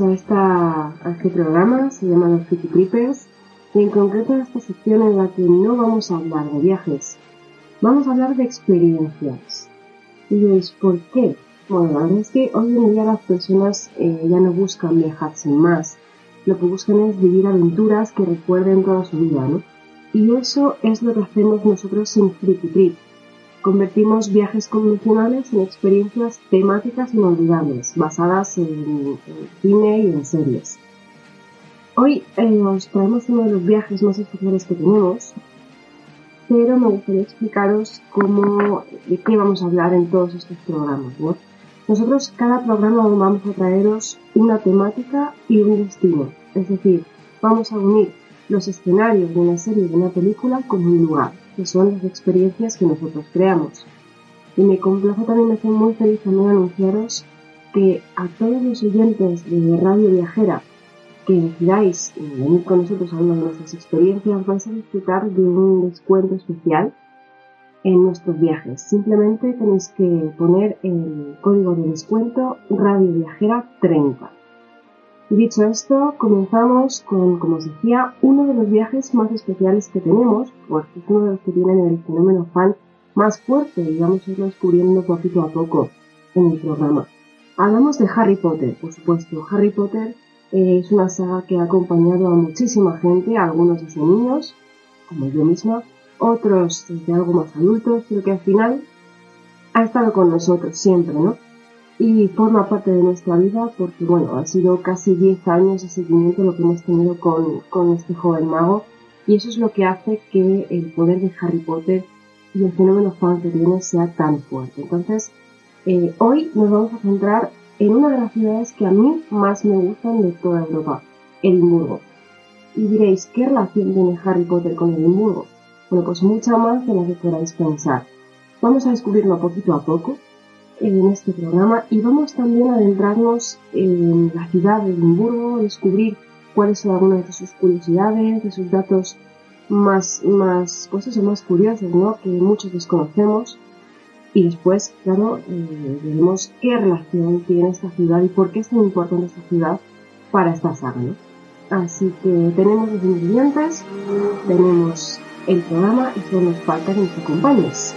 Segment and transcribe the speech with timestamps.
[0.00, 3.26] A, esta, este programa, se llama Los City Creepers,
[3.74, 7.18] y en concreto a esta sección en la que no vamos a hablar de viajes,
[7.82, 9.68] vamos a hablar de experiencias.
[10.30, 11.36] Y diréis, ¿por qué?
[11.68, 15.32] Bueno, la verdad es que hoy en día las personas eh, ya no buscan viajar
[15.34, 15.98] sin más,
[16.46, 19.62] lo que buscan es vivir aventuras que recuerden toda su vida, ¿no?
[20.14, 22.96] Y eso es lo que hacemos nosotros en Freaky Trip,
[23.62, 29.20] Convertimos viajes convencionales en experiencias temáticas inolvidables, basadas en,
[29.60, 30.80] cine y en series.
[31.94, 35.32] Hoy eh, os traemos uno de los viajes más especiales que tenemos,
[36.48, 41.12] pero me gustaría explicaros cómo, de qué vamos a hablar en todos estos programas.
[41.86, 47.04] Nosotros cada programa vamos a traeros una temática y un destino, es decir,
[47.40, 48.12] vamos a unir
[48.48, 52.76] los escenarios de una serie de una película con un lugar que son las experiencias
[52.76, 53.86] que nosotros creamos.
[54.56, 57.24] Y me complace también, hace muy feliz también anunciaros
[57.72, 60.62] que a todos los oyentes de Radio Viajera
[61.26, 65.88] que decidáis venir con nosotros a una de nuestras experiencias, vais a disfrutar de un
[65.88, 66.92] descuento especial
[67.84, 68.82] en nuestros viajes.
[68.82, 74.41] Simplemente tenéis que poner el código de descuento Radio Viajera 30.
[75.32, 80.00] Y dicho esto, comenzamos con, como os decía, uno de los viajes más especiales que
[80.00, 82.76] tenemos, porque es uno de los que tienen el fenómeno fan
[83.14, 85.88] más fuerte y vamos a irlo descubriendo poquito a poco
[86.34, 87.06] en el programa.
[87.56, 89.46] Hablamos de Harry Potter, por supuesto.
[89.50, 90.14] Harry Potter
[90.52, 94.54] eh, es una saga que ha acompañado a muchísima gente, algunos desde niños,
[95.08, 95.82] como yo misma,
[96.18, 98.82] otros desde algo más adultos, pero que al final
[99.72, 101.38] ha estado con nosotros siempre, ¿no?
[102.02, 106.42] Y forma parte de nuestra vida porque, bueno, ha sido casi 10 años de seguimiento
[106.42, 108.84] lo que hemos tenido con, con este joven mago
[109.24, 112.04] y eso es lo que hace que el poder de Harry Potter
[112.54, 114.82] y el fenómeno fan que tiene sea tan fuerte.
[114.82, 115.30] Entonces,
[115.86, 119.64] eh, hoy nos vamos a centrar en una de las ciudades que a mí más
[119.64, 121.04] me gustan de toda Europa,
[121.40, 122.00] Edimburgo.
[122.74, 125.46] Y diréis, ¿qué relación tiene Harry Potter con Edimburgo?
[125.88, 128.06] Bueno, pues mucha más de la que queráis pensar.
[128.60, 130.16] Vamos a descubrirlo poquito a poco
[130.82, 136.16] en este programa y vamos también a adentrarnos en la ciudad de Edimburgo, descubrir
[136.54, 139.16] cuáles son algunas de sus curiosidades, de sus datos
[139.68, 142.18] más, más, pues más curiosos, ¿no?
[142.22, 143.58] Que muchos desconocemos.
[144.34, 148.80] Y después, claro, eh, veremos qué relación tiene esta ciudad y por qué es tan
[148.80, 149.80] importante esta ciudad
[150.30, 151.14] para esta saga, ¿no?
[151.70, 153.84] Así que tenemos los ingredientes,
[154.46, 157.94] tenemos el programa y solo nos falta que nos.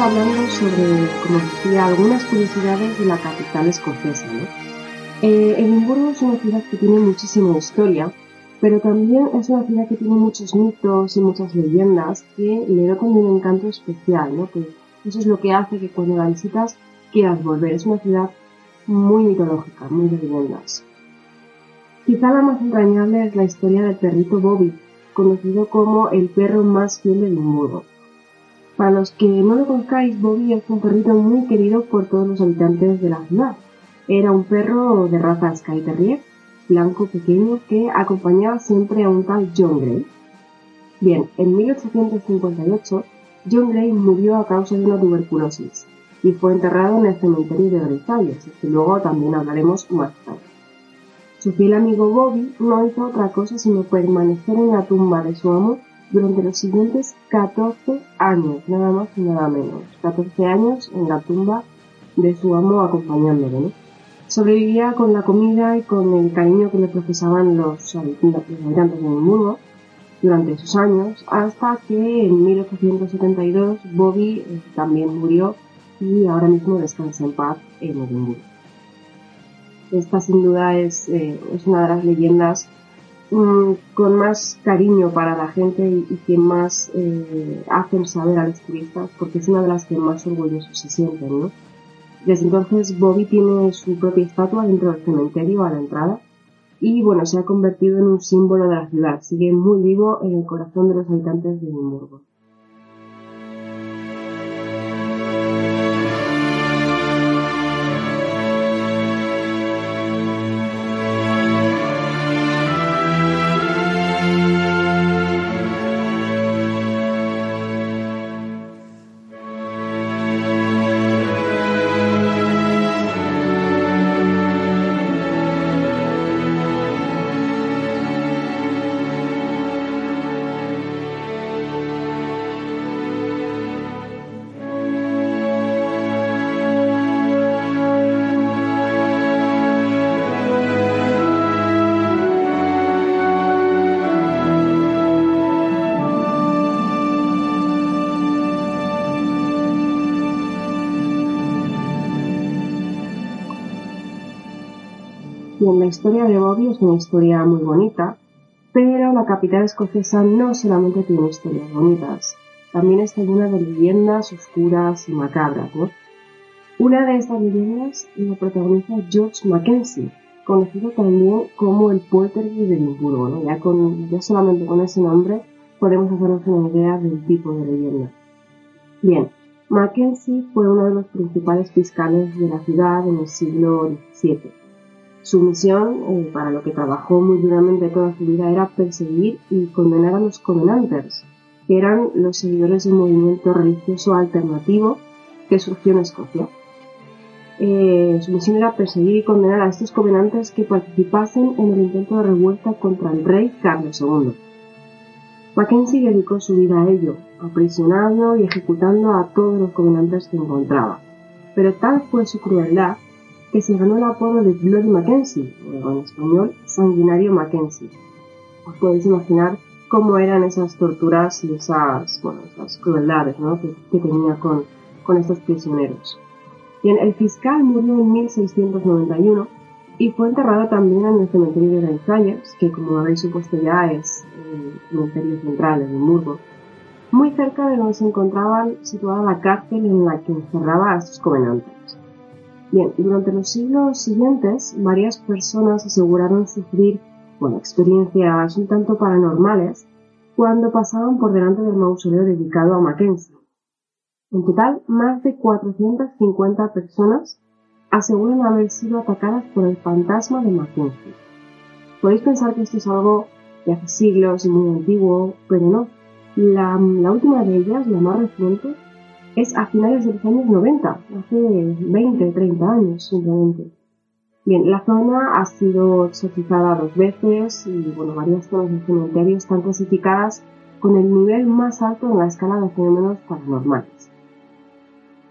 [0.00, 4.26] Hablando sobre, como decía, algunas curiosidades de la capital escocesa.
[4.26, 4.42] ¿no?
[5.22, 8.12] Eh, Edimburgo es una ciudad que tiene muchísima historia
[8.60, 13.14] pero también es una ciudad que tiene muchos mitos y muchas leyendas que le dotan
[13.14, 14.50] de un encanto especial, ¿no?
[14.50, 14.68] Que
[15.04, 16.76] eso es lo que hace que cuando la visitas
[17.12, 17.72] quieras volver.
[17.72, 18.30] Es una ciudad
[18.86, 20.84] muy mitológica, muy de leyendas.
[22.04, 24.72] Quizá la más entrañable es la historia del perrito Bobby,
[25.12, 27.84] conocido como el perro más fiel de Edimburgo.
[28.78, 32.40] Para los que no lo conozcáis, Bobby es un perrito muy querido por todos los
[32.40, 33.56] habitantes de la ciudad.
[34.06, 36.20] Era un perro de raza Sky Terrier
[36.68, 40.06] blanco pequeño que acompañaba siempre a un tal John Gray.
[41.00, 43.04] Bien, en 1858
[43.50, 45.84] John Gray murió a causa de una tuberculosis
[46.22, 50.38] y fue enterrado en el cementerio de Versalles, que luego también hablaremos más tarde.
[51.40, 55.50] Su fiel amigo Bobby no hizo otra cosa sino permanecer en la tumba de su
[55.50, 55.78] amo
[56.10, 59.82] durante los siguientes 14 años, nada más y nada menos.
[60.02, 61.62] 14 años en la tumba
[62.16, 63.72] de su amo acompañándole.
[64.26, 69.58] Sobrevivía con la comida y con el cariño que le profesaban los habitantes de Edimburgo
[70.20, 75.54] durante esos años, hasta que en 1872 Bobby eh, también murió
[76.00, 78.42] y ahora mismo descansa en paz en Edimburgo.
[79.92, 82.68] Esta sin duda es, eh, es una de las leyendas
[83.30, 88.60] mm, con más cariño para la gente y, que más eh, hacen saber a los
[88.60, 91.50] turistas porque es una de las que más orgullosos se sienten, ¿no?
[92.26, 96.20] Desde entonces Bobby tiene su propia estatua dentro del cementerio a la entrada
[96.80, 100.38] y bueno, se ha convertido en un símbolo de la ciudad, sigue muy vivo en
[100.38, 102.22] el corazón de los habitantes de Edimburgo.
[155.88, 158.16] Historia de Bobby es una historia muy bonita,
[158.72, 162.36] pero la capital escocesa no solamente tiene historias bonitas,
[162.72, 165.70] también está llena de leyendas oscuras y macabras.
[166.78, 170.12] Una de estas leyendas la protagoniza George Mackenzie,
[170.44, 173.42] conocido también como el Poltergeist de Edimburgo.
[173.44, 175.42] Ya, con, ya solamente con ese nombre
[175.80, 178.12] podemos hacernos una idea del tipo de leyenda.
[179.02, 179.30] Bien,
[179.68, 184.67] Mackenzie fue uno de los principales fiscales de la ciudad en el siglo XVII
[185.28, 189.66] su misión, eh, para lo que trabajó muy duramente toda su vida, era perseguir y
[189.66, 191.22] condenar a los Covenanters,
[191.66, 194.96] que eran los seguidores de un movimiento religioso alternativo
[195.50, 196.48] que surgió en Escocia.
[197.60, 202.16] Eh, su misión era perseguir y condenar a estos Covenanters que participasen en el intento
[202.16, 204.32] de revuelta contra el rey Carlos II.
[205.56, 211.00] Mackenzie dedicó su vida a ello, aprisionando y ejecutando a todos los Covenanters que encontraba.
[211.54, 212.96] Pero tal fue su crueldad
[213.58, 217.90] que se ganó el apodo de Bloody Mackenzie, o en español, Sanguinario Mackenzie.
[218.64, 219.58] Os podéis imaginar
[219.88, 223.34] cómo eran esas torturas y esas, bueno, esas crueldades
[223.90, 224.64] que, tenía con,
[225.18, 226.20] estos prisioneros.
[226.84, 229.48] Bien, el fiscal murió en 1691
[229.98, 234.24] y fue enterrado también en el cementerio de Greyfriars, que como habéis supuesto ya es
[234.52, 236.38] el cementerio central de Edimburgo,
[237.10, 241.18] muy cerca de donde se encontraba situada la cárcel en la que encerraba a sus
[241.18, 241.98] covenantes.
[242.70, 247.00] Bien, durante los siglos siguientes, varias personas aseguraron sufrir,
[247.40, 249.86] bueno, experiencias un tanto paranormales
[250.36, 253.34] cuando pasaban por delante del mausoleo dedicado a Mackenzie.
[254.30, 257.40] En total, más de 450 personas
[257.90, 261.14] aseguran haber sido atacadas por el fantasma de Mackenzie.
[262.02, 263.28] Podéis pensar que esto es algo
[263.64, 265.88] de hace siglos y muy antiguo, pero no.
[266.36, 268.74] La, la última de ellas, la más reciente,
[269.40, 273.70] es a finales de los años 90, hace 20, 30 años simplemente.
[274.44, 279.62] Bien, la zona ha sido exorcizada dos veces y bueno, varias zonas del cementerio están
[279.62, 280.42] clasificadas
[280.80, 284.10] con el nivel más alto en la escala de fenómenos paranormales.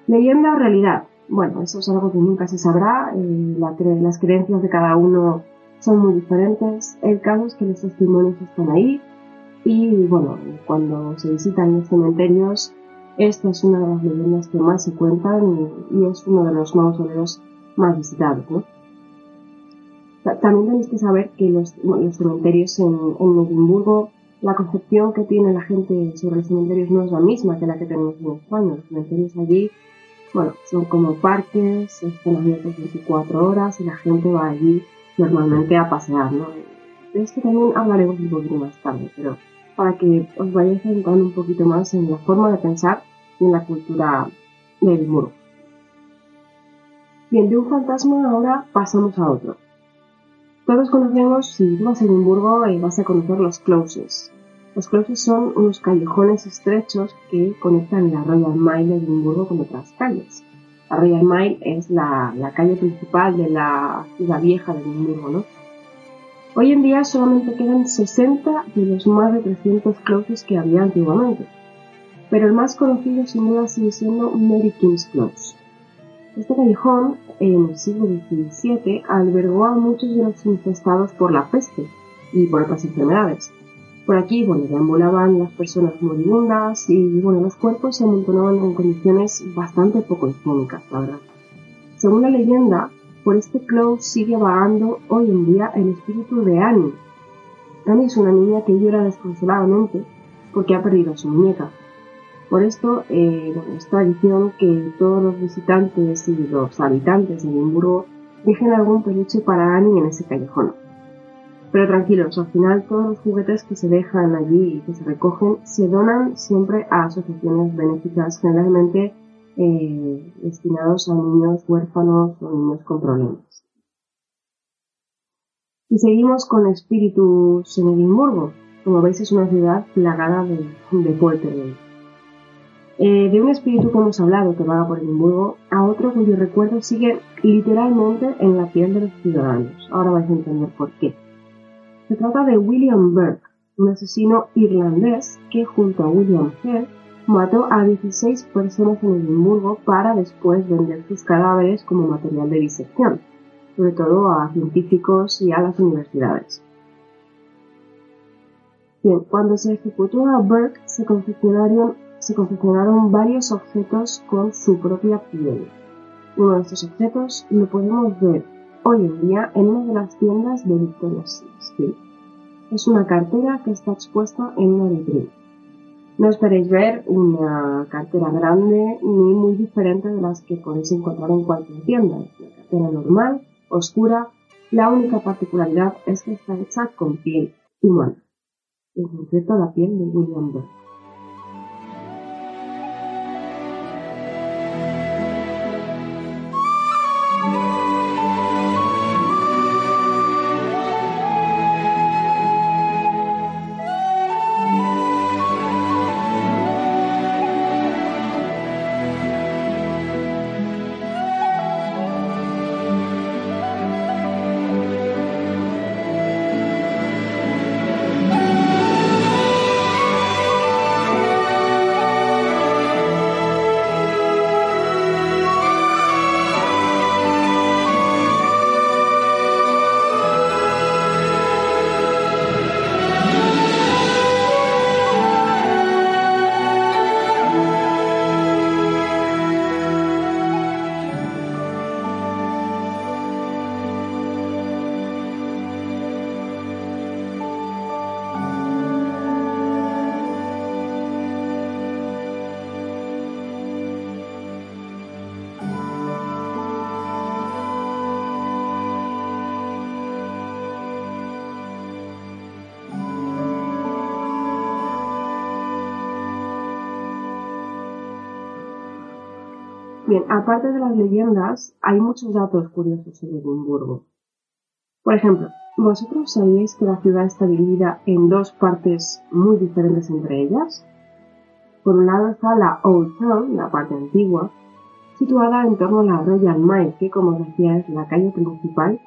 [0.07, 1.03] Leyenda o realidad.
[1.27, 5.43] Bueno, eso es algo que nunca se sabrá, eh, las creencias de cada uno
[5.79, 9.01] son muy diferentes, el caso es que los testimonios están ahí
[9.65, 12.73] y bueno, cuando se visitan los cementerios
[13.17, 16.75] esta es una de las leyendas que más se cuentan y, es uno de los
[16.75, 17.41] mausoleos
[17.75, 18.45] más visitados.
[20.41, 21.73] También tenéis que saber que los,
[22.15, 27.19] cementerios en, Edimburgo, la concepción que tiene la gente sobre los cementerios no es la
[27.19, 28.75] misma que la que tenemos en España.
[28.75, 29.71] Los cementerios allí,
[30.33, 34.83] bueno, son como parques, están abiertos 24 horas y la gente va allí
[35.17, 36.47] normalmente a pasear, ¿no?
[37.13, 39.37] Esto también hablaremos un poquito más tarde, pero
[39.77, 43.03] para que os vayáis entrando un poquito más en la forma de pensar
[43.39, 44.27] y en la cultura
[44.81, 45.31] de Edimburgo.
[47.29, 49.55] Bien, de un fantasma ahora pasamos a otro.
[50.65, 54.33] Todos conocemos, si vas a Edimburgo, vas a conocer los closes.
[54.75, 59.91] Los closes son unos callejones estrechos que conectan la Royal Mile de Edimburgo con otras
[59.97, 60.43] calles.
[60.89, 65.56] La Royal Mile es la, calle principal de la ciudad vieja de Edimburgo, ¿no?
[66.59, 71.45] Hoy en día solamente quedan 60 de los más de 300 closes que había antiguamente,
[72.31, 75.55] pero el más conocido sin duda sigue siendo Mary King's Close.
[76.35, 81.85] Este callejón, en el siglo XVII, albergó a muchos de los infestados por la peste
[82.33, 83.51] y por otras enfermedades.
[84.07, 89.43] Por aquí, bueno, deambulaban las personas moribundas y, bueno, los cuerpos se amontonaban en condiciones
[89.53, 91.19] bastante poco higiénicas, la verdad.
[91.97, 92.89] Según la leyenda,
[93.27, 96.93] por este close sigue vagando hoy en día el espíritu de Annie.
[97.85, 100.05] Annie es una niña que llora desconsoladamente
[100.53, 101.69] porque ha perdido a su muñeca.
[102.49, 108.05] Por esto, eh, bueno, es tradición que todos los visitantes y los habitantes de Edimburgo
[108.45, 110.75] dejen algún peluche para Annie en ese callejón.
[111.73, 115.57] Pero tranquilos, al final todos los juguetes que se dejan allí y que se recogen
[115.63, 119.13] se donan siempre a asociaciones benéficas, generalmente
[119.57, 123.63] eh, destinados a niños huérfanos o niños con problemas.
[125.89, 128.53] Y seguimos con espíritus en Edimburgo.
[128.83, 131.79] Como veis es una ciudad plagada de, de poltergeist.
[132.99, 136.81] Eh, de un espíritu que hemos hablado que vaga por Edimburgo a otro cuyo recuerdo
[136.81, 139.87] sigue literalmente en la piel de los ciudadanos.
[139.91, 141.13] Ahora vais a entender por qué.
[142.07, 143.43] Se trata de William Burke,
[143.77, 146.87] un asesino irlandés que junto a William Hare
[147.27, 153.21] mató a 16 personas en Edimburgo para después vender sus cadáveres como material de disección,
[153.75, 156.63] sobre todo a científicos y a las universidades.
[159.03, 165.19] Bien, cuando se ejecutó a Burke se confeccionaron se confeccionaron varios objetos con su propia
[165.29, 165.67] piel.
[166.35, 168.43] Uno de estos objetos lo podemos ver
[168.83, 171.95] hoy en día en una de las tiendas de Victoria's Street.
[172.71, 175.29] Es una cartera que está expuesta en una vitrina.
[176.17, 181.43] No esperéis ver una cartera grande ni muy diferente de las que podéis encontrar en
[181.43, 182.17] cualquier tienda.
[182.17, 184.27] Es una cartera normal, oscura.
[184.71, 188.15] La única particularidad es que está hecha con piel humana,
[188.95, 190.86] en concreto la piel de William Burke.
[270.29, 274.05] Aparte de las leyendas, hay muchos datos curiosos sobre Edimburgo.
[275.03, 280.41] Por ejemplo, ¿vosotros sabíais que la ciudad está dividida en dos partes muy diferentes entre
[280.41, 280.85] ellas?
[281.83, 284.51] Por un lado está la Old Town, la parte antigua,
[285.17, 288.99] situada en torno a la Royal Mile, que como decía es la calle principal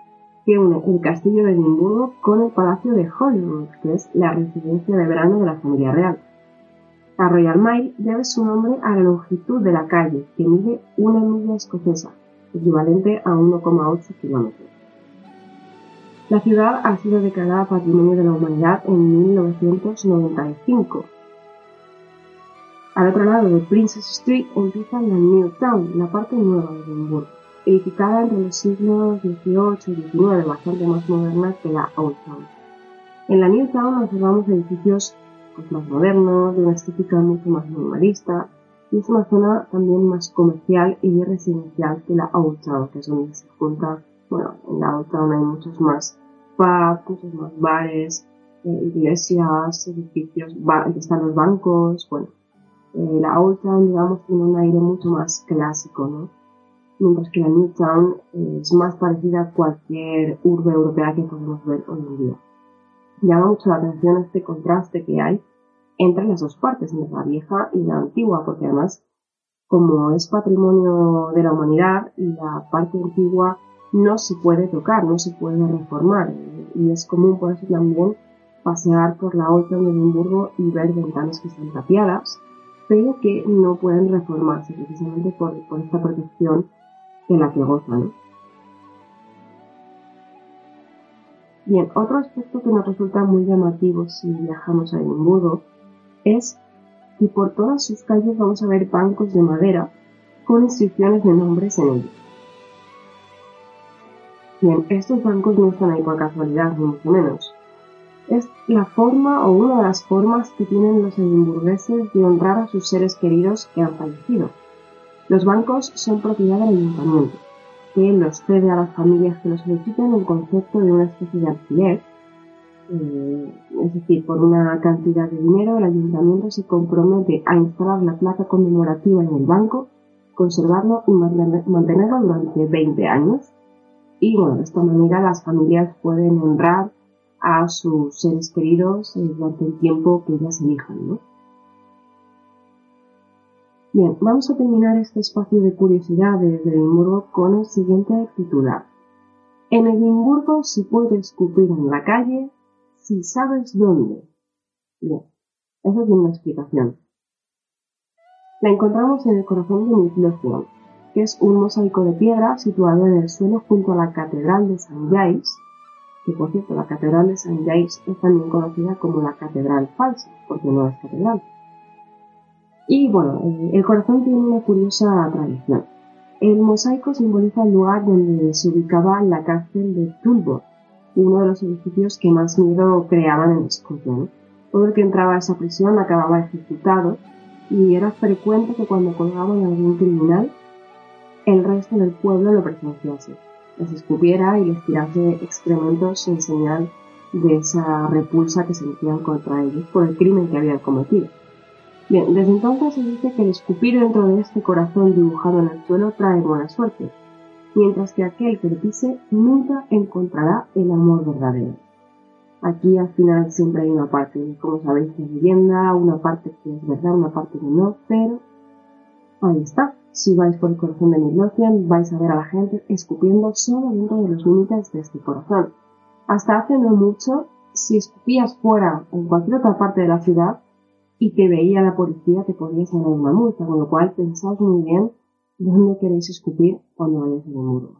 [0.47, 4.97] que une el castillo de Edimburgo con el palacio de Holyrood, que es la residencia
[4.97, 6.19] de verano de la familia real.
[7.21, 11.21] La Royal Mile debe su nombre a la longitud de la calle, que mide una
[11.21, 12.13] milla escocesa,
[12.55, 14.67] equivalente a 1,8 kilómetros.
[16.31, 21.05] La ciudad ha sido declarada Patrimonio de la Humanidad en 1995.
[22.95, 27.29] Al otro lado de Princess Street empieza la New Town, la parte nueva de Edimburgo.
[27.67, 32.47] edificada entre los siglos XVIII y XIX, bastante más moderna que la Old Town.
[33.29, 35.15] En la New Town observamos edificios
[35.55, 38.49] pues, más modernos, de una estética mucho más minimalista,
[38.91, 42.59] y es una zona también más comercial y residencial que la Old
[42.93, 46.19] que es donde se junta, bueno, en la Old hay muchos más
[46.57, 48.27] pubs, muchos más bares,
[48.65, 50.55] eh, iglesias, edificios,
[50.97, 52.29] están los bancos, bueno,
[52.95, 56.31] eh, la Old Town, digamos, tiene un aire mucho más clásico, ¿no?
[56.99, 61.65] Mientras que la New Town eh, es más parecida a cualquier urbe europea que podemos
[61.65, 62.37] ver hoy en día.
[63.23, 65.41] Llama mucho la atención este contraste que hay
[65.99, 69.05] entre las dos partes, entre la vieja y la antigua, porque además,
[69.69, 73.59] como es patrimonio de la humanidad la parte antigua
[73.93, 76.33] no se puede tocar, no se puede reformar,
[76.75, 78.17] y es común por eso también
[78.63, 82.41] pasear por la Old Town de Edimburgo y ver ventanas que están tapiadas,
[82.89, 86.67] pero que no pueden reformarse precisamente por, esta protección
[87.29, 88.13] de la que gozan.
[91.67, 95.63] Bien, otro aspecto que nos resulta muy llamativo si viajamos a Edimburgo
[96.25, 96.59] es
[97.19, 99.91] que por todas sus calles vamos a ver bancos de madera
[100.45, 102.11] con inscripciones de nombres en ellos.
[104.61, 107.55] Bien, estos bancos no están ahí por casualidad, ni mucho menos
[108.31, 112.69] es la forma o una de las formas que tienen los edimburgueses de honrar a
[112.69, 114.51] sus seres queridos que han fallecido.
[115.29, 117.37] Los bancos son propiedad del ayuntamiento,
[117.95, 121.49] que los cede a las familias que los soliciten en concepto de una especie de
[121.49, 122.03] alquiler,
[122.93, 123.55] eh,
[123.85, 128.45] es decir, por una cantidad de dinero el ayuntamiento se compromete a instalar la placa
[128.45, 129.89] conmemorativa en el banco,
[130.35, 133.53] conservarlo y mantenerlo durante 20 años.
[134.19, 136.91] Y bueno, de esta manera las familias pueden honrar
[137.41, 141.30] a sus seres queridos eh, durante el tiempo que ellas elijan, ¿no?
[143.93, 148.87] Bien, vamos a terminar este espacio de curiosidades de Edimburgo con el siguiente titular.
[149.69, 152.53] En Edimburgo se puede escupir en la calle
[152.99, 154.23] si sabes dónde.
[155.01, 155.23] Bien,
[155.83, 157.01] eso tiene una explicación.
[158.61, 160.67] La encontramos en el corazón de Midlothian,
[161.13, 164.75] que es un mosaico de piedra situado en el suelo junto a la Catedral de
[164.75, 164.95] St.
[165.09, 165.53] Giles,
[166.27, 167.65] que por cierto la Catedral de St.
[167.65, 171.43] Giles es también conocida como la Catedral Falsa, porque no es catedral.
[172.93, 175.85] Y bueno, eh, el corazón tiene una curiosa tradición.
[176.41, 180.63] El mosaico simboliza el lugar donde se ubicaba la cárcel de Tulbor,
[181.15, 184.13] uno de los edificios que más miedo creaban en Escocia.
[184.73, 187.17] Todo el que entraba a esa prisión acababa ejecutado
[187.71, 190.51] y era frecuente que cuando colgaban a algún criminal,
[191.47, 193.37] el resto del pueblo lo presenciase
[193.79, 196.91] les escupiera y les tirase excrementos en señal
[197.33, 201.29] de esa repulsa que sentían contra ellos por el crimen que habían cometido.
[202.11, 205.85] Bien, desde entonces se dice que el escupir dentro de este corazón dibujado en el
[205.85, 207.09] suelo trae buena suerte,
[207.77, 211.77] mientras que aquel que lo pise nunca encontrará el amor verdadero.
[212.63, 216.85] Aquí al final siempre hay una parte, como sabéis, de leyenda, una parte que es
[216.85, 218.41] verdad, una parte que no, pero
[219.43, 219.95] ahí está.
[220.11, 223.91] Si vais por el corazón de Midlothian, vais a ver a la gente escupiendo solo
[223.91, 225.75] dentro de los límites de este corazón.
[226.27, 230.59] Hasta hace no mucho, si escupías fuera en cualquier otra parte de la ciudad
[231.21, 234.83] y te veía la policía, te podías dar una multa, con lo cual pensaos muy
[234.85, 235.13] bien
[235.59, 238.00] dónde queréis escupir cuando vayáis el muro.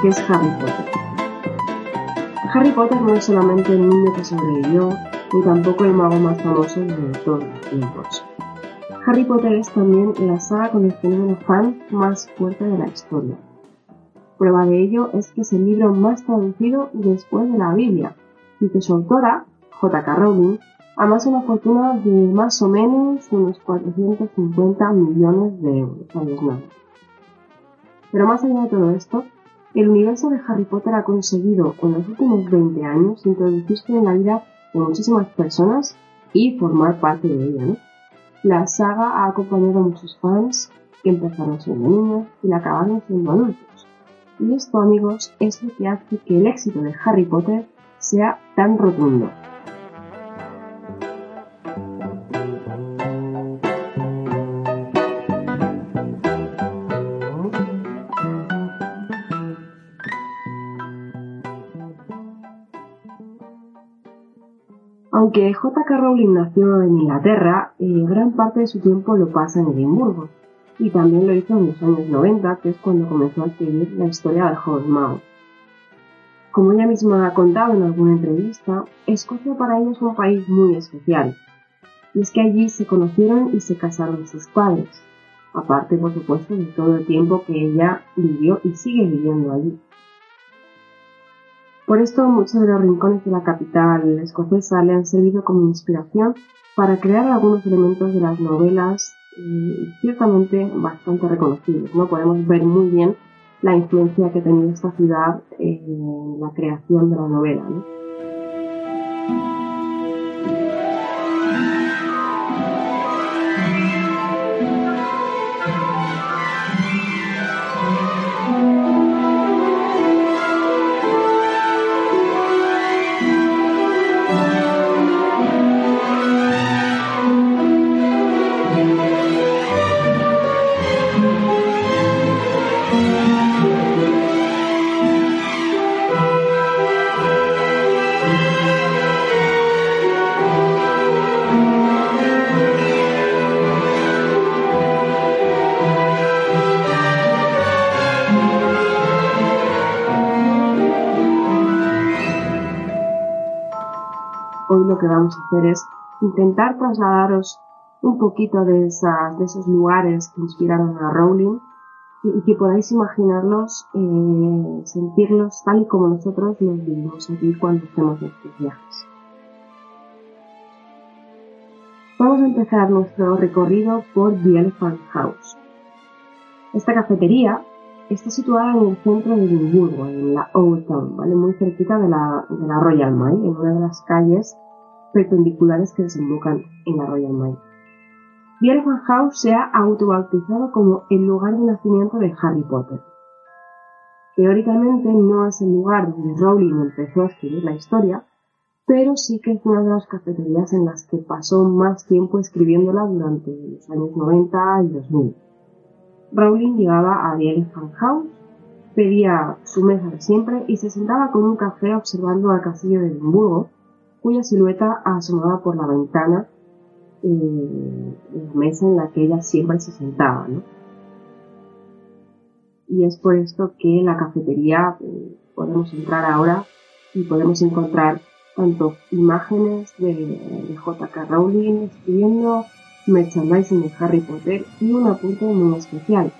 [0.00, 0.86] Que es Harry Potter.
[2.54, 4.90] Harry Potter no es solamente el niño que sobrevivió,
[5.32, 8.24] ni tampoco el mago más famoso de todos los tiempos.
[9.06, 13.34] Harry Potter es también la saga con el fenómeno fan más fuerte de la historia.
[14.38, 18.14] Prueba de ello es que es el libro más traducido después de la Biblia,
[18.60, 19.46] y que su autora,
[19.80, 20.14] J.K.
[20.14, 20.58] Rowling,
[20.96, 26.06] amasa una fortuna de más o menos unos 450 millones de euros.
[28.10, 29.24] Pero más allá de todo esto,
[29.74, 34.12] el universo de Harry Potter ha conseguido en los últimos 20 años introducirse en la
[34.12, 35.96] vida de muchísimas personas
[36.34, 37.76] y formar parte de ella.
[38.42, 40.70] La saga ha acompañado a muchos fans
[41.02, 43.86] que empezaron siendo niños y la acabaron siendo adultos.
[44.38, 47.66] Y esto, amigos, es lo que hace que el éxito de Harry Potter
[47.98, 49.30] sea tan rotundo.
[65.22, 65.98] Aunque J.K.
[65.98, 70.28] Rowling nació en Inglaterra, eh, gran parte de su tiempo lo pasa en Edimburgo,
[70.80, 74.06] y también lo hizo en los años 90, que es cuando comenzó a escribir la
[74.06, 75.22] historia de Hogwarts.
[76.50, 80.74] Como ella misma ha contado en alguna entrevista, Escocia para ella es un país muy
[80.74, 81.36] especial,
[82.14, 84.90] y es que allí se conocieron y se casaron sus padres,
[85.54, 89.78] aparte por supuesto de todo el tiempo que ella vivió y sigue viviendo allí.
[91.86, 96.34] Por esto muchos de los rincones de la capital escocesa le han servido como inspiración
[96.76, 101.94] para crear algunos elementos de las novelas eh, ciertamente bastante reconocibles.
[101.94, 102.06] ¿no?
[102.06, 103.16] Podemos ver muy bien
[103.62, 107.64] la influencia que ha tenido esta ciudad en la creación de la novela.
[155.36, 155.84] Hacer es
[156.20, 157.58] intentar trasladaros
[158.02, 161.58] un poquito de, esas, de esos lugares que inspiraron a Rowling
[162.24, 168.20] y, que podáis imaginarlos, eh, sentirlos tal y como nosotros los vivimos aquí cuando hacemos
[168.20, 169.06] nuestros viajes.
[172.18, 175.58] Vamos a empezar nuestro recorrido por The Elephant House.
[176.72, 177.62] Esta cafetería
[178.08, 181.34] está situada en el centro de Edimburgo, en la Old Town, ¿vale?
[181.34, 184.56] muy cerquita de la, de la Royal Mile, en una de las calles
[185.12, 187.58] perpendiculares que desembocan en la Royal Mile.
[188.60, 193.00] The House se ha autobautizado como el lugar de nacimiento de Harry Potter.
[194.36, 198.24] Teóricamente no es el lugar donde Rowling empezó a escribir la historia,
[198.86, 203.02] pero sí que es una de las cafeterías en las que pasó más tiempo escribiéndola
[203.02, 205.36] durante los años 90 y 2000.
[206.32, 208.26] Rowling llegaba a The Elephant House,
[208.94, 213.08] pedía su mesa de siempre y se sentaba con un café observando al castillo de
[213.08, 213.70] Edimburgo,
[214.22, 216.48] cuya silueta asomaba por la ventana
[217.24, 220.46] en la mesa en la que ella siempre se sentaba.
[220.48, 220.62] ¿no?
[222.88, 226.64] Y es por esto que en la cafetería eh, podemos entrar ahora
[227.14, 228.20] y podemos encontrar
[228.56, 230.14] tanto imágenes de,
[230.68, 231.24] de J.K.
[231.24, 232.64] Rowling escribiendo
[233.06, 236.32] merchandising de Harry Potter y un apunte muy especial.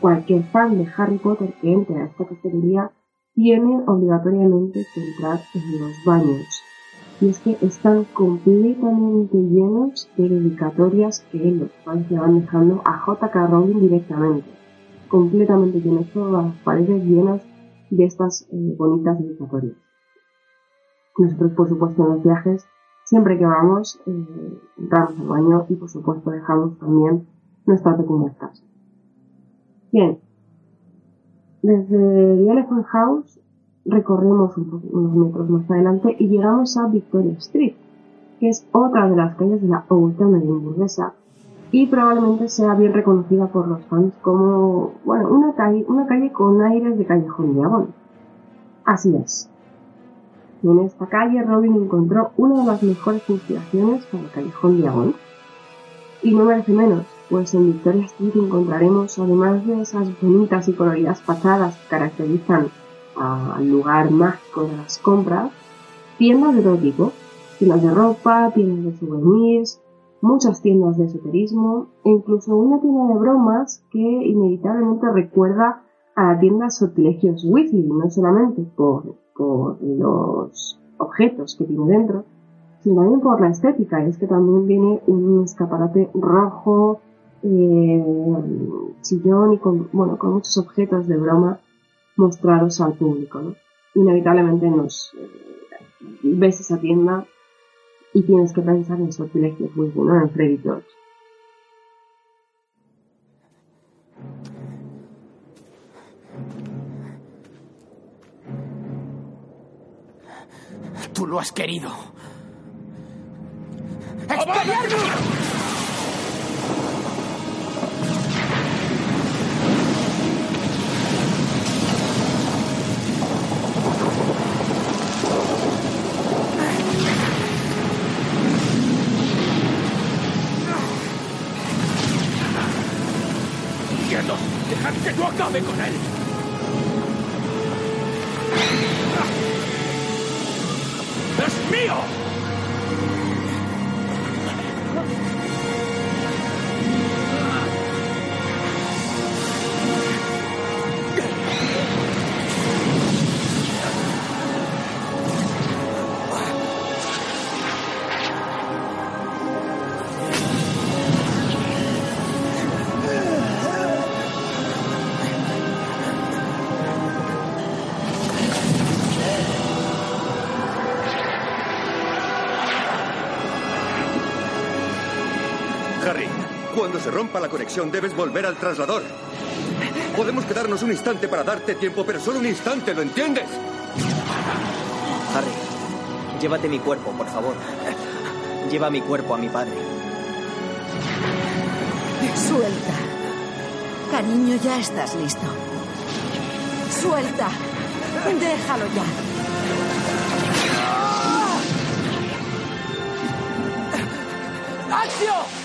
[0.00, 2.90] Cualquier fan de Harry Potter que entre a esta cafetería
[3.34, 6.46] tiene obligatoriamente que entrar en los baños
[7.20, 12.98] y es que están completamente llenos de dedicatorias que los fans le van dejando a
[12.98, 13.46] J.K.
[13.46, 14.48] Rowling directamente.
[15.08, 17.40] Completamente llenos, todas las paredes llenas
[17.90, 19.76] de estas eh, bonitas dedicatorias.
[21.16, 22.66] Nosotros, por supuesto, en los viajes,
[23.04, 24.58] siempre que vamos, eh,
[24.90, 27.28] al baño y, por supuesto, dejamos también
[27.66, 28.64] nuestra pequeña casa.
[29.92, 30.18] Bien,
[31.62, 33.40] desde The Elephant House
[33.84, 37.74] recorremos unos metros más adelante y llegamos a Victoria Street,
[38.40, 41.14] que es otra de las calles de la Old Town hamburguesa
[41.70, 46.62] y probablemente sea bien reconocida por los fans como, bueno, una calle, una calle con
[46.62, 47.92] aires de callejón diabólico.
[48.84, 49.50] Así es.
[50.62, 55.18] En esta calle Robin encontró una de las mejores inspiraciones para el callejón diabólico.
[56.22, 61.20] Y no merece menos, pues en Victoria Street encontraremos, además de esas bonitas y coloridas
[61.20, 62.68] fachadas que caracterizan
[63.16, 65.50] al lugar mágico de las compras,
[66.18, 67.12] tiendas de todo
[67.58, 69.80] tiendas de ropa, tiendas de souvenirs,
[70.20, 75.82] muchas tiendas de esoterismo e incluso una tienda de bromas que inevitablemente recuerda
[76.16, 82.24] a la tienda Sortilegios Weasley, no solamente por, por los objetos que tiene dentro,
[82.80, 87.00] sino también por la estética, es que también viene un escaparate rojo,
[87.42, 88.04] eh,
[89.02, 91.58] chillón y con, bueno, con muchos objetos de broma
[92.16, 93.56] mostraros al público, ¿no?
[93.94, 95.28] Inevitablemente nos eh,
[96.22, 97.26] ves esa tienda
[98.12, 100.22] y tienes que pensar en sortilegios muy ¿no?
[100.22, 100.86] En Freddy George.
[111.12, 111.90] Tú lo has querido.
[135.54, 136.13] Ve con él.
[177.04, 179.02] Se rompa la conexión, debes volver al traslador.
[180.16, 183.44] Podemos quedarnos un instante para darte tiempo, pero solo un instante, ¿lo entiendes?
[185.34, 187.56] Harry, llévate mi cuerpo, por favor.
[188.70, 189.74] Lleva mi cuerpo a mi padre.
[192.34, 192.94] Suelta.
[194.10, 195.46] Cariño, ya estás listo.
[197.02, 197.50] Suelta.
[198.40, 199.04] Déjalo ya.
[204.96, 205.63] ¡Acción!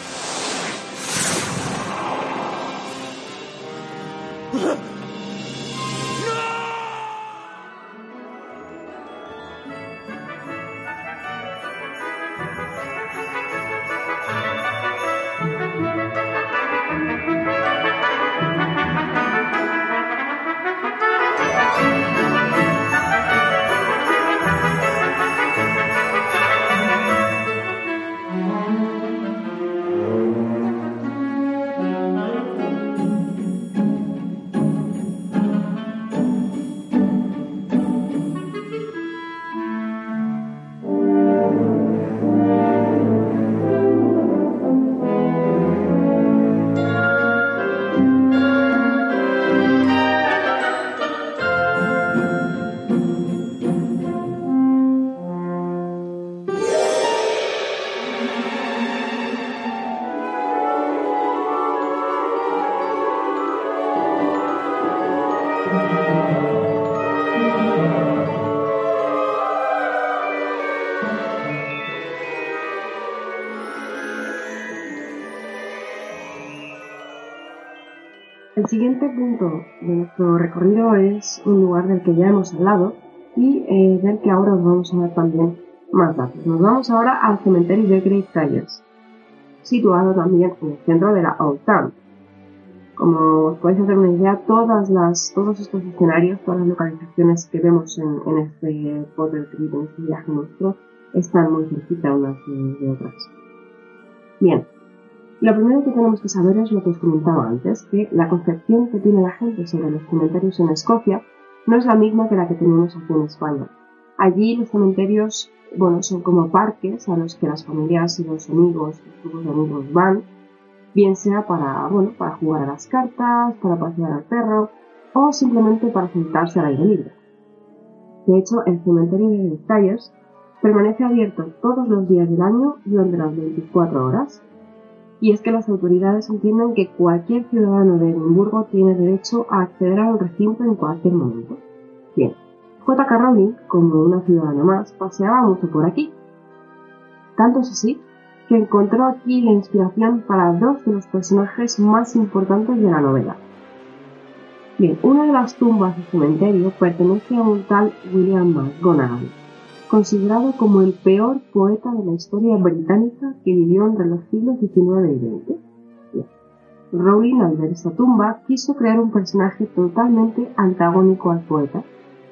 [78.80, 82.94] Siguiente punto de nuestro recorrido es un lugar del que ya hemos hablado
[83.36, 85.58] y eh, del que ahora os vamos a dar también
[85.92, 86.46] más datos.
[86.46, 88.82] Nos vamos ahora al cementerio de Great Friars,
[89.64, 91.92] situado también en el centro de la Old Town.
[92.96, 97.60] Como os podéis hacer una idea, todas las, todos estos escenarios, todas las localizaciones que
[97.60, 100.78] vemos en, este Potter Trip, en este viaje nuestro,
[101.14, 103.14] están muy cerquita unas de otras.
[104.40, 104.66] Bien,
[105.42, 108.90] lo primero que tenemos que saber es lo que os comentaba antes, que la concepción
[108.90, 111.22] que tiene la gente sobre los cementerios en Escocia
[111.66, 113.70] no es la misma que la que tenemos aquí en España.
[114.18, 119.02] Allí los cementerios, bueno, son como parques a los que las familias y los amigos,
[119.06, 120.24] los grupos de amigos van,
[120.94, 124.70] bien sea para, bueno, para jugar a las cartas, para pasear al perro
[125.14, 127.12] o simplemente para sentarse al aire libre.
[128.28, 130.14] De hecho, el cementerio de Talles
[130.62, 134.44] permanece abierto todos los días del año durante las 24 horas
[135.22, 140.00] y es que las autoridades entienden que cualquier ciudadano de Edimburgo tiene derecho a acceder
[140.00, 141.58] al recinto en cualquier momento.
[142.16, 142.34] Bien,
[142.86, 143.18] J.K.
[143.18, 146.12] Rowling, como una ciudadana más, paseaba mucho por aquí.
[147.36, 148.00] Tanto es así
[148.48, 153.36] que encontró aquí la inspiración para dos de los personajes más importantes de la novela.
[154.78, 159.30] Bien, una de las tumbas del cementerio pertenece a un tal William McGonagall,
[159.90, 165.10] considerado como el peor poeta de la historia británica que vivió entre los siglos XIX
[165.10, 165.60] y XX.
[166.92, 171.84] Rowling, al ver esta tumba, quiso crear un personaje totalmente antagónico al poeta,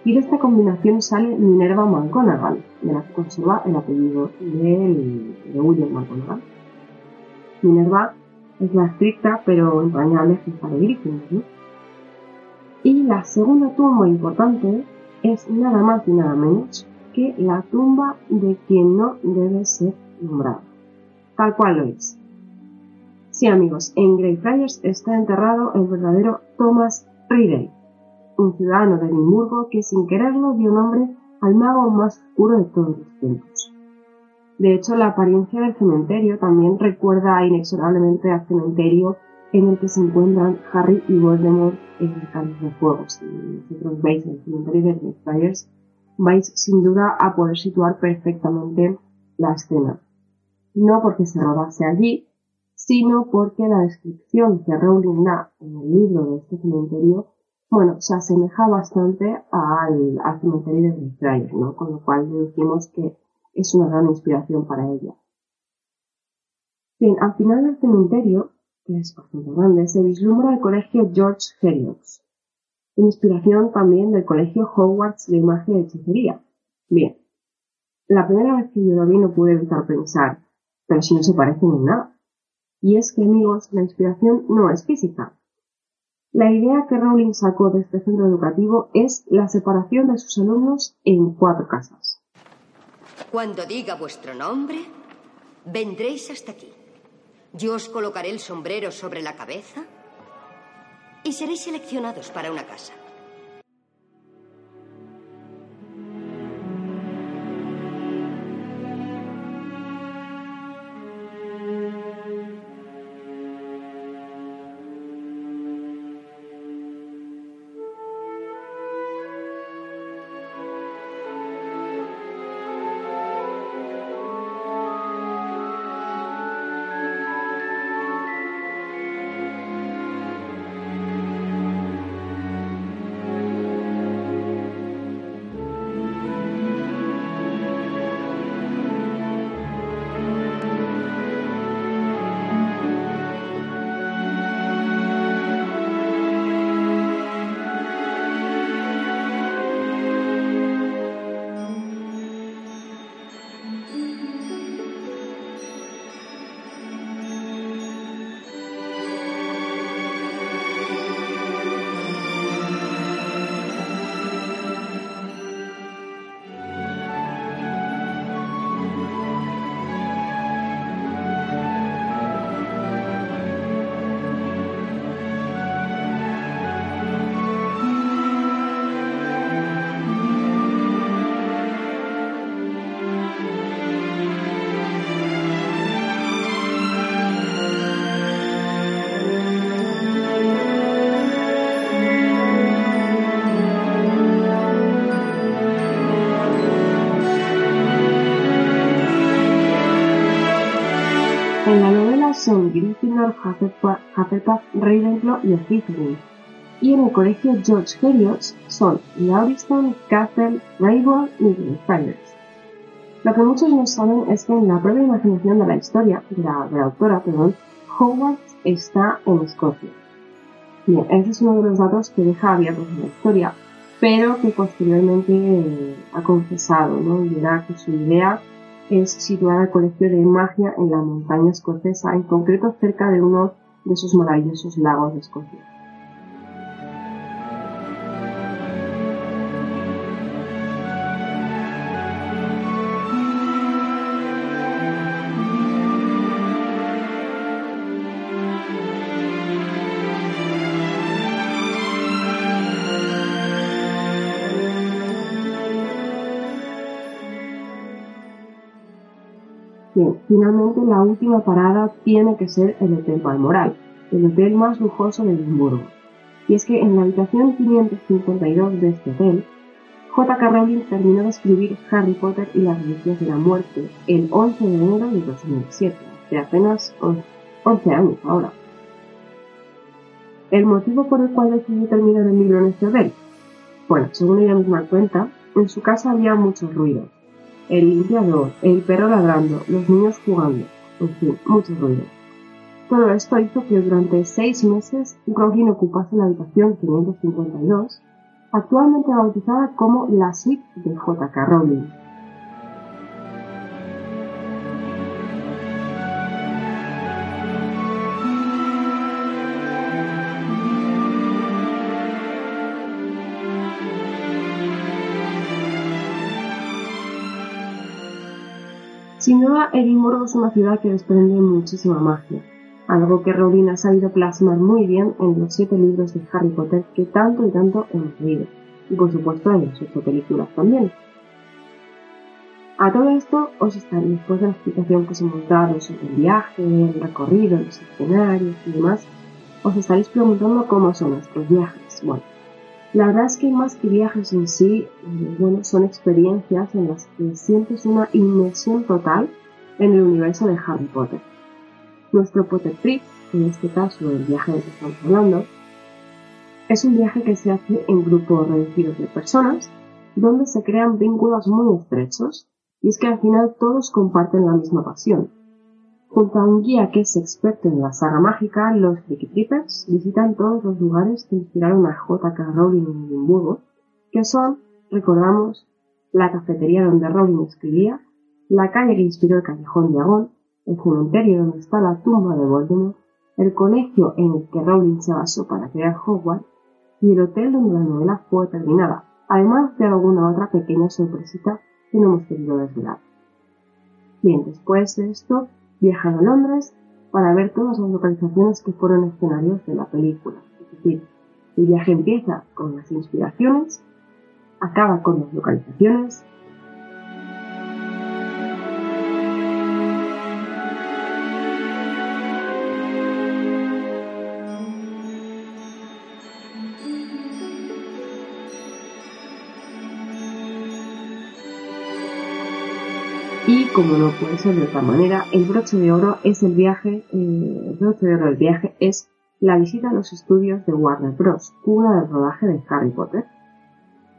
[0.04, 5.90] y de esta combinación sale Minerva McGonagall, de la que conserva el apellido de, William
[5.92, 6.42] McGonagall.
[7.64, 8.14] Minerva
[8.60, 11.44] es la estricta pero entrañable jefa de Gryffindor.
[12.84, 14.86] Y la segunda tumba importante
[15.24, 16.88] es nada más y nada menos
[17.18, 20.62] que la tumba de quien no debe ser nombrado.
[21.36, 22.16] Tal cual lo es.
[23.32, 27.72] Sí, amigos, en Greyfriars está enterrado el verdadero Thomas Ridley,
[28.38, 31.10] un ciudadano de Edimburgo que sin quererlo dio nombre
[31.42, 33.74] al mago más oscuro de todos los tiempos.
[34.60, 39.18] De hecho, la apariencia del cementerio también recuerda inexorablemente al cementerio
[39.54, 43.06] en el que se encuentran Harry y Voldemort en el Cáliz de Fuego.
[43.08, 45.68] Si vosotros veis el cementerio de Greyfriars,
[46.18, 49.00] vais sin duda a poder situar perfectamente
[49.38, 50.02] la escena.
[50.74, 52.28] No porque se rodase allí,
[52.76, 57.28] sino porque la descripción que Rowling da en el libro de este cementerio,
[57.70, 61.76] bueno, se asemeja bastante al, cementerio de Greyfriars, ¿no?
[61.76, 63.18] Con lo cual deducimos que
[63.54, 65.16] es una gran inspiración para ella.
[67.00, 68.52] Bien, al final del cementerio,
[68.86, 72.22] que es bastante grande, se vislumbra el colegio George Helios,
[72.98, 76.42] inspiración también del colegio Hogwarts de magia y hechicería.
[76.90, 77.18] Bien,
[78.08, 80.40] la primera vez que yo lo vi no pude evitar pensar,
[80.88, 82.18] pero si no se parecen en nada.
[82.82, 85.34] Y es que, amigos, la inspiración no es física.
[86.32, 90.96] La idea que Rowling sacó de este centro educativo es la separación de sus alumnos
[91.04, 92.22] en cuatro casas.
[93.32, 94.78] Cuando diga vuestro nombre,
[95.66, 96.72] vendréis hasta aquí.
[97.54, 99.84] Yo os colocaré el sombrero sobre la cabeza
[101.28, 102.94] y seréis seleccionados para una casa.
[204.28, 206.18] Hufflepuff, Ravenclaw y Slytherin.
[206.82, 212.36] Y en el colegio George Helios son Lauriston, Castle, Ravenclaw y Greyfriars.
[213.24, 216.44] Lo que muchos no saben es que en la propia imaginación de la historia, de
[216.44, 217.56] la, autora, perdón,
[217.98, 219.90] Hogwarts está en Escocia.
[220.86, 223.54] Bien, ese es uno de los datos que deja abiertos en la historia,
[224.00, 227.26] pero que posteriormente eh, ha confesado, ¿no?
[227.26, 228.40] Y era que su idea
[228.90, 233.54] es situada el Colegio de Magia en la montaña escocesa, en concreto cerca de uno
[233.88, 235.77] de esos maravillosos lagos de Escocia.
[260.28, 263.76] Finalmente la última parada tiene que ser el Hotel Balmoral,
[264.12, 265.84] el hotel más lujoso de Edimburgo.
[266.48, 269.46] Y es que en la habitación 552 de este hotel,
[270.12, 270.50] J.K.
[270.50, 274.76] Rowling terminó de escribir Harry Potter y las Reliquias de la Muerte el 11 de
[274.76, 275.96] enero de 2007,
[276.32, 276.96] de apenas
[277.64, 278.52] 11 años ahora.
[280.50, 283.12] ¿El motivo por el cual decidió terminar el libro en este hotel?
[283.88, 287.17] Bueno, según ella misma cuenta, en su casa había muchos ruidos
[287.70, 290.66] el limpiador, el perro ladrando, los niños jugando,
[291.00, 292.04] en fin, mucho ruido.
[292.90, 298.02] Todo esto hizo que durante seis meses Rowling ocupase la habitación 552,
[298.52, 301.46] actualmente bautizada como la suite de J.K.
[301.46, 301.86] Rowling.
[319.28, 322.42] Sin duda, Edimburgo es una ciudad que desprende muchísima magia,
[322.88, 326.86] algo que Rowling ha sabido plasmar muy bien en los siete libros de Harry Potter
[326.96, 328.46] que tanto y tanto hemos leído,
[328.90, 330.94] y por supuesto en las ocho películas también.
[332.78, 336.16] A todo esto os estaré, después de la explicación que os hemos dado sobre el
[336.16, 339.06] viaje, el recorrido, los escenarios y demás,
[339.62, 342.02] os estaréis preguntando cómo son nuestros viajes.
[342.02, 342.24] Bueno,
[342.98, 347.06] la verdad es que más que viajes en sí, eh, bueno, son experiencias en las
[347.16, 349.30] que sientes una inmersión total
[349.78, 351.22] en el universo de Harry Potter.
[352.12, 355.46] Nuestro Potter Trip, en este caso el viaje del que estamos hablando,
[356.70, 359.70] es un viaje que se hace en grupos reducidos de personas,
[360.16, 362.50] donde se crean vínculos muy estrechos,
[362.82, 365.37] y es que al final todos comparten la misma pasión.
[366.10, 370.64] Junto a un guía que es experto en la saga mágica, los Trippers visitan todos
[370.64, 372.52] los lugares que inspiraron a J.K.
[372.56, 373.60] Rowling en Edimburgo,
[374.12, 375.68] que son, recordamos,
[376.14, 378.00] la cafetería donde Rowling escribía,
[378.50, 380.30] la calle que inspiró el Callejón de Agón,
[380.66, 382.98] el cementerio donde está la tumba de Voldemort,
[383.36, 386.46] el colegio en el que Rowling se basó para crear Hogwarts
[387.02, 391.60] y el hotel donde la novela fue terminada, además de alguna otra pequeña sorpresita
[391.92, 392.98] que no hemos querido desvelar.
[394.24, 395.48] Bien, después de esto,
[395.80, 396.76] viajan a Londres
[397.12, 400.38] para ver todas las localizaciones que fueron escenarios de la película.
[400.60, 401.04] Es decir,
[401.56, 403.84] el viaje empieza con las inspiraciones,
[404.60, 406.26] acaba con las localizaciones
[423.78, 427.62] como no puede ser de otra manera, el broche de oro es el viaje, eh,
[427.70, 429.08] el broche de oro del viaje es
[429.40, 433.26] la visita a los estudios de Warner Bros., cuna del rodaje de Harry Potter.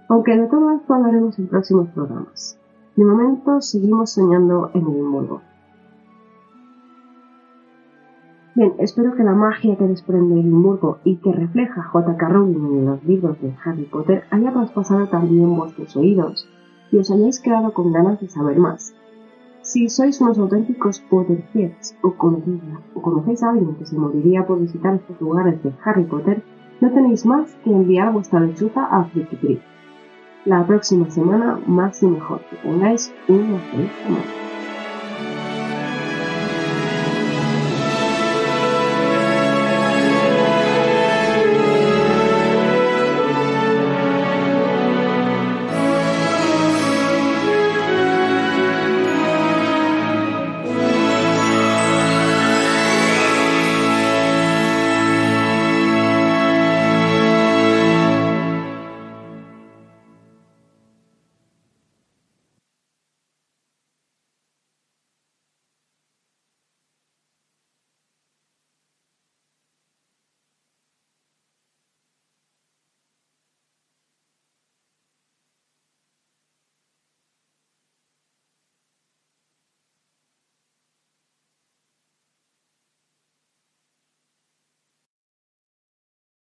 [0.08, 2.56] Aunque de todo esto hablaremos en próximos programas.
[2.94, 5.40] De momento seguimos soñando en Edimburgo.
[8.54, 12.28] Bien, espero que la magia que desprende Edimburgo y que refleja J.K.
[12.28, 16.48] Rowling en los libros de Harry Potter haya traspasado también vuestros oídos
[16.92, 18.94] y os hayáis quedado con ganas de saber más.
[19.68, 22.62] Si sois unos auténticos Potterheads o conocéis,
[22.96, 26.42] o conocéis a alguien que se moriría por visitar estos lugares de Harry Potter,
[26.80, 29.60] no tenéis más que enviar vuestra lechuza a Friki
[30.46, 32.40] La próxima semana más y mejor.
[32.48, 34.47] Que tengáis una feliz semana.